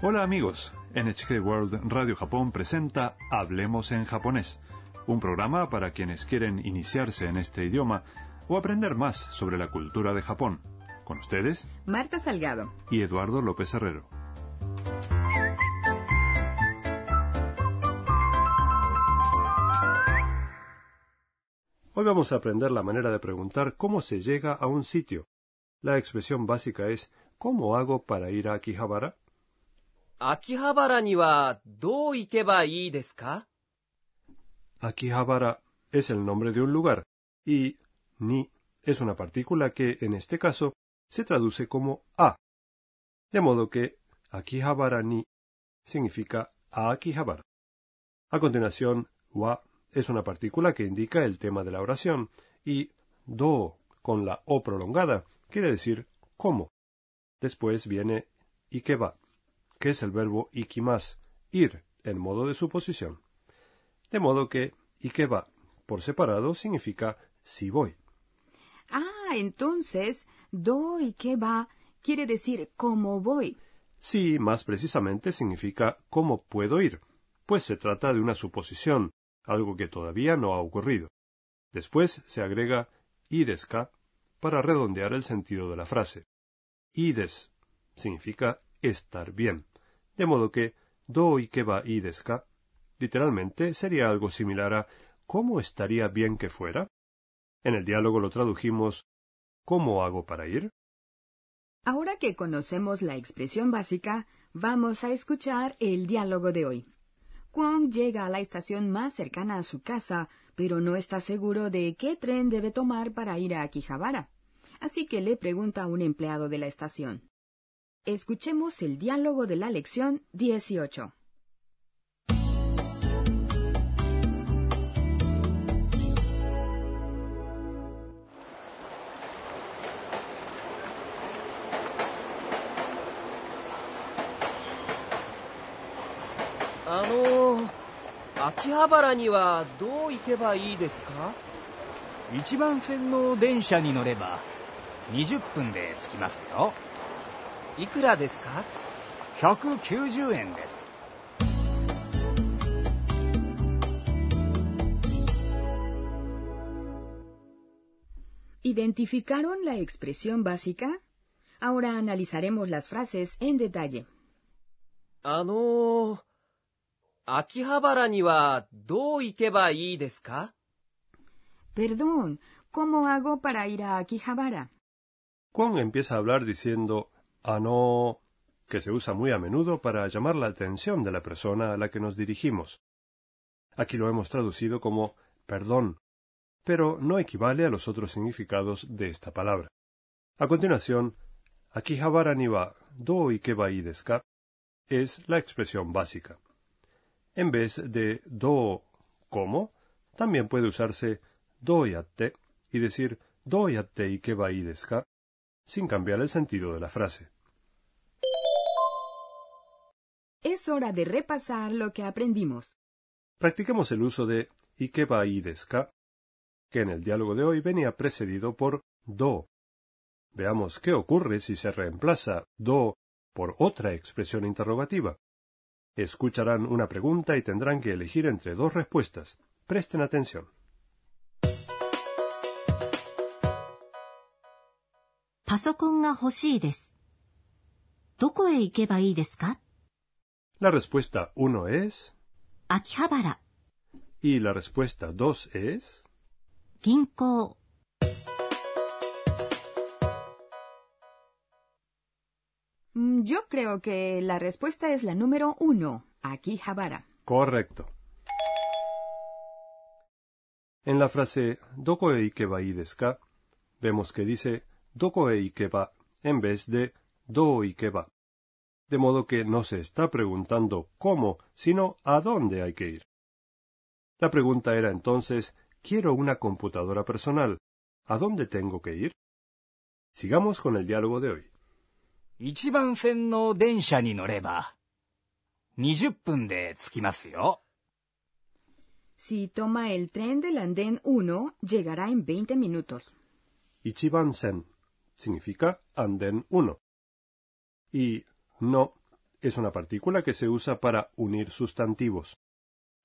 [0.00, 4.60] Hola amigos, NHK World Radio Japón presenta Hablemos en japonés,
[5.08, 8.04] un programa para quienes quieren iniciarse en este idioma
[8.46, 10.60] o aprender más sobre la cultura de Japón.
[11.02, 12.72] Con ustedes, Marta Salgado.
[12.92, 14.08] y Eduardo López Herrero.
[21.94, 25.26] Hoy vamos a aprender la manera de preguntar cómo se llega a un sitio.
[25.80, 29.16] La expresión básica es ¿Cómo hago para ir a Akihabara?
[30.19, 33.45] 秋葉原にはどう行けばいいですか
[34.79, 35.59] Akihabara
[35.93, 37.03] es el nombre de un lugar
[37.45, 37.77] y
[38.19, 38.49] ni
[38.83, 40.73] es una partícula que, en este caso,
[41.09, 42.35] se traduce como a.
[43.31, 43.97] De modo que
[44.29, 45.25] Akihabara ni
[45.85, 47.43] significa a Akihabara.
[48.29, 52.29] A continuación, wa es una partícula que indica el tema de la oración
[52.65, 52.91] y
[53.25, 56.69] do con la o prolongada quiere decir cómo.
[57.39, 58.27] Después viene
[58.69, 59.17] ikeba,
[59.78, 63.20] que es el verbo ikimas, ir, en modo de suposición.
[64.10, 65.48] De modo que ikeba
[65.86, 67.96] por separado significa si voy.
[68.90, 71.68] Ah, entonces, do y que va
[72.02, 73.56] quiere decir cómo voy.
[74.00, 77.00] Sí, más precisamente significa cómo puedo ir,
[77.46, 79.10] pues se trata de una suposición,
[79.44, 81.08] algo que todavía no ha ocurrido.
[81.72, 82.88] Después se agrega
[83.28, 83.90] ideska
[84.40, 86.26] para redondear el sentido de la frase.
[86.92, 87.50] Ides
[87.96, 89.66] significa estar bien,
[90.18, 90.74] de modo que
[91.06, 92.44] do ikeba ideska
[92.98, 94.86] literalmente sería algo similar a
[95.26, 96.90] ¿cómo estaría bien que fuera?
[97.62, 99.06] En el diálogo lo tradujimos
[99.64, 100.70] ¿cómo hago para ir?
[101.84, 106.86] Ahora que conocemos la expresión básica, vamos a escuchar el diálogo de hoy.
[107.50, 111.96] Kwon llega a la estación más cercana a su casa, pero no está seguro de
[111.96, 114.28] qué tren debe tomar para ir a Akihabara.
[114.80, 117.27] Así que le pregunta a un empleado de la estación.
[118.07, 121.13] Escuchemos el diálogo de la lección 18.
[136.85, 137.69] あのー、
[138.35, 141.33] 秋葉原にはどう行けばいいですか
[142.37, 144.39] 一番線の電車に乗れば
[145.13, 146.73] 20分で着きますよ
[147.77, 148.63] いくらですか
[149.39, 150.83] 190円です
[158.65, 161.01] ¿Identificaron la expresión básica?
[161.59, 164.05] Ahora analizaremos las frases en detalle.
[165.25, 166.19] あのー、
[167.25, 170.53] 秋葉原にはどう行けばいいですか
[171.75, 172.39] Perdón,
[172.71, 174.69] ¿cómo hago para ir a Akihabara?
[175.53, 177.09] Kwon empieza a hablar diciendo
[177.42, 178.20] ah no,
[178.68, 181.90] que se usa muy a menudo para llamar la atención de la persona a la
[181.90, 182.80] que nos dirigimos.
[183.76, 185.16] Aquí lo hemos traducido como
[185.46, 185.98] perdón,
[186.64, 189.68] pero no equivale a los otros significados de esta palabra.
[190.36, 191.16] A continuación,
[191.70, 193.68] Akihabara ni wa do ikeba
[194.04, 194.22] ka?
[194.88, 196.38] es la expresión básica.
[197.34, 198.82] En vez de do
[199.28, 199.72] como,
[200.16, 201.20] también puede usarse
[201.60, 202.34] do yatte
[202.72, 204.48] y decir do yatte ikeba?
[205.68, 207.28] Sin cambiar el sentido de la frase.
[210.42, 212.74] Es hora de repasar lo que aprendimos.
[213.38, 214.48] Practiquemos el uso de
[214.78, 215.90] ikeba ii desu ka?
[216.70, 219.48] que en el diálogo de hoy venía precedido por do.
[220.32, 222.96] Veamos qué ocurre si se reemplaza do
[223.34, 225.16] por otra expresión interrogativa.
[225.96, 229.38] Escucharán una pregunta y tendrán que elegir entre dos respuestas.
[229.66, 230.48] Presten atención.
[235.47, 236.93] パソコンが欲しいです。
[238.17, 239.59] どこへ行けばいいですか
[240.61, 242.13] La respuesta 1 es
[242.69, 243.39] 秋葉原、
[244.21, 246.05] y la respuesta 2 es
[246.81, 247.57] 銀行、
[252.93, 257.05] Mm, Yo creo que la respuesta es la número uno, Akihabara.
[257.25, 257.85] correcto.
[260.85, 263.19] En la frase doko e ikeba ii desu ka?
[263.81, 264.63] vemos que dice
[264.97, 265.93] doko e ikeba
[266.23, 266.93] en vez de
[267.27, 268.07] do ikeba.
[268.89, 273.01] De modo que no se está preguntando cómo, sino a dónde hay que ir.
[274.19, 277.57] La pregunta era entonces, quiero una computadora personal.
[278.05, 279.11] ¿A dónde tengo que ir?
[280.13, 281.53] Sigamos con el diálogo de hoy.
[282.39, 284.75] 一番線の電車に乗れば
[285.77, 287.61] 20分で着きますよ
[289.15, 293.15] Si toma el tren del andén 1, llegará en 20 minutos.
[293.83, 294.65] Ichiban sen
[295.18, 296.80] significa anden uno.
[297.92, 298.24] Y
[298.60, 298.94] no
[299.40, 302.38] es una partícula que se usa para unir sustantivos.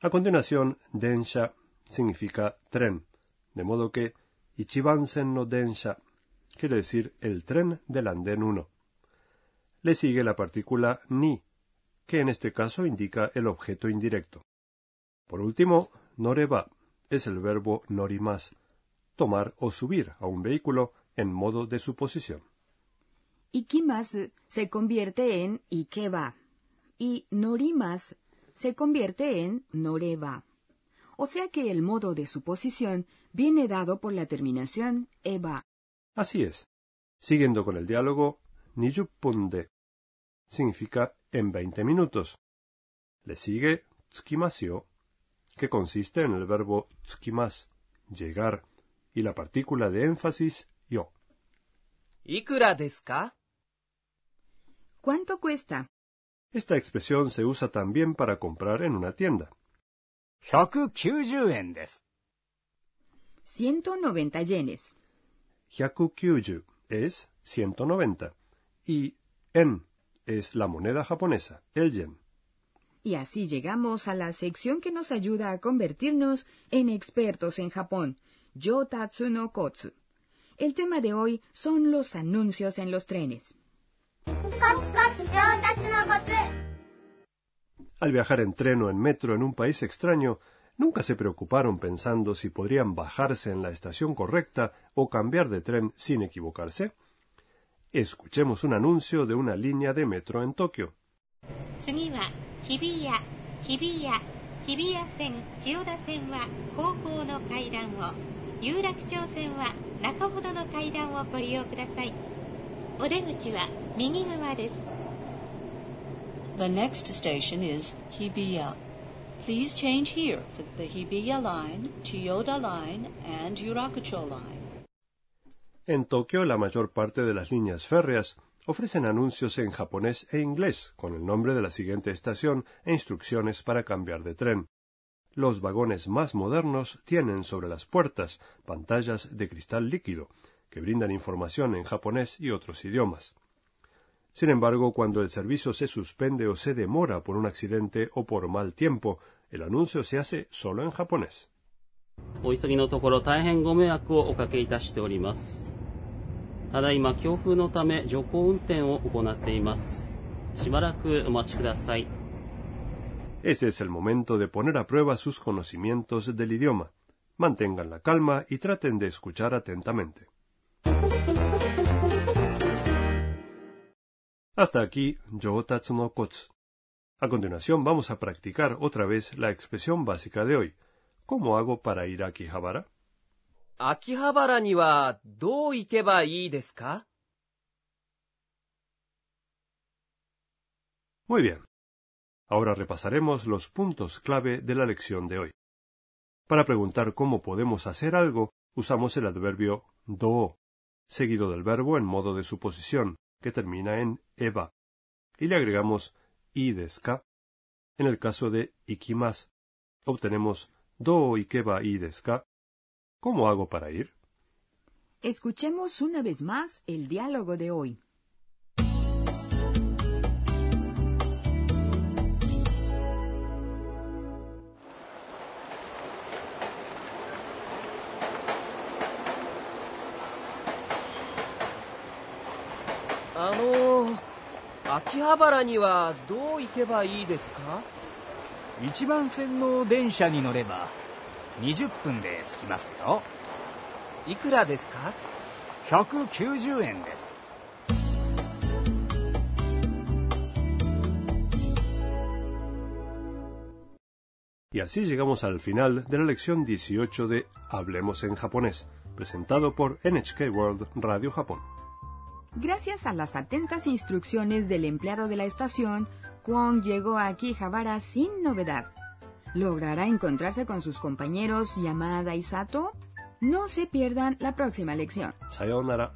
[0.02, 1.54] A continuación, densha
[1.90, 3.06] significa tren,
[3.54, 4.14] de modo que
[4.56, 5.98] ichibansen no densha
[6.58, 8.70] quiere decir el tren del andén 1.
[9.82, 11.44] Le sigue la partícula ni,
[12.06, 14.46] que en este caso indica el objeto indirecto.
[15.28, 16.70] Por último, noreba
[17.10, 18.56] es el verbo norimas,
[19.16, 22.44] tomar o subir a un vehículo en modo de suposición.
[23.52, 24.18] Ikimas
[24.48, 26.36] se convierte en ikeba
[26.98, 28.16] y norimas
[28.56, 30.46] se convierte en noreba.
[31.18, 35.66] O sea que el modo de suposición viene dado por la terminación eba.
[36.16, 36.68] Así es.
[37.20, 38.40] Siguiendo con el diálogo,
[38.76, 39.70] niyupunde
[40.50, 42.38] significa en veinte minutos.
[43.24, 44.88] Le sigue tsukimasio,
[45.56, 47.70] que consiste en el verbo tsukimas,
[48.10, 48.64] llegar,
[49.14, 51.13] y la partícula de énfasis yo.
[52.25, 53.35] いくらですか
[55.01, 55.87] ¿Cuánto cuesta?
[56.53, 59.51] Esta expresión se usa también para comprar en una tienda.
[60.43, 62.03] 190円です。
[63.45, 64.95] 190 yenes.
[65.69, 68.35] 190 es 190
[68.87, 69.17] y
[69.53, 69.87] en
[70.27, 72.19] es la moneda japonesa, el yen.
[73.03, 78.19] Y así llegamos a la sección que nos ayuda a convertirnos en expertos en Japón,
[78.55, 79.93] Yotatsu no Kotsu.
[80.58, 83.56] El tema de hoy son los anuncios en los trenes.
[88.00, 90.40] Al viajar en tren o en metro en un país extraño,
[90.78, 95.94] nunca se preocuparon pensando si podrían bajarse en la estación correcta o cambiar de tren
[95.96, 96.94] sin equivocarse.
[97.92, 100.94] Escuchemos un anuncio de una línea de metro en Tokio.
[110.03, 112.13] 次は日比谷日比谷日比谷線千代田線は後方の階段を有楽町線は中ほどの階段をご利用ください
[112.99, 114.75] お出口は右側です
[116.59, 118.75] The next station is Hibiya.
[119.47, 124.85] Please change here for the Hibiya line, Chiyoda line, and Yurakucho line.
[125.87, 130.93] En Tokio, la mayor parte de las líneas férreas ofrecen anuncios en japonés e inglés
[130.97, 134.69] con el nombre de la siguiente estación e instrucciones para cambiar de tren.
[135.36, 140.30] Los vagones más modernos tienen sobre las puertas pantallas de cristal líquido
[140.70, 143.34] que brindan información en japonés y otros idiomas.
[144.32, 148.48] Sin embargo, cuando el servicio se suspende o se demora por un accidente o por
[148.48, 149.20] mal tiempo,
[149.50, 151.50] el anuncio se hace solo en japonés.
[163.44, 166.94] Ese es el momento de poner a prueba sus conocimientos del idioma.
[167.36, 170.28] Mantengan la calma y traten de escuchar atentamente.
[174.56, 176.54] Hasta aquí, Yotatsu no Kotsu.
[177.20, 180.76] A continuación vamos a practicar otra vez la expresión básica de hoy.
[181.26, 182.88] ¿Cómo hago para ir a Akihabara?
[183.78, 186.24] Akihabara ni wa dou ikeba
[186.74, 187.08] ka?
[191.28, 191.73] Muy bien.
[192.48, 195.52] Ahora repasaremos los puntos clave de la lección de hoy.
[196.48, 200.58] Para preguntar cómo podemos hacer algo, usamos el adverbio do,
[201.08, 204.74] seguido del verbo en modo de suposición, que termina en eva,
[205.38, 206.14] y le agregamos
[206.54, 207.24] i desu ka.
[207.98, 209.50] En el caso de ikimas,
[210.06, 212.46] obtenemos do ikeba i desu ka.
[213.20, 214.14] ¿Cómo hago para ir?
[215.22, 218.03] Escuchemos una vez más el diálogo de hoy.
[233.36, 234.34] あのー
[234.86, 237.82] 秋葉原にはどう行けばいいですか
[238.86, 240.90] 一番線の電車に乗れば
[241.62, 243.22] 20分で着きますよ。
[244.28, 245.14] いくらですか
[245.90, 247.34] 190円です。
[254.74, 260.50] Y así llegamos al final de la lección 18 de Hablemos en japonés, presentado por NHK
[260.50, 261.60] World Radio Japón.
[262.56, 266.08] Gracias a las atentas instrucciones del empleado de la estación,
[266.44, 268.92] Kwon llegó a Akihabara sin novedad.
[269.56, 272.92] ¿Logrará encontrarse con sus compañeros Yamada y Sato?
[273.42, 275.34] No se pierdan la próxima lección.
[275.50, 276.14] Sayonara.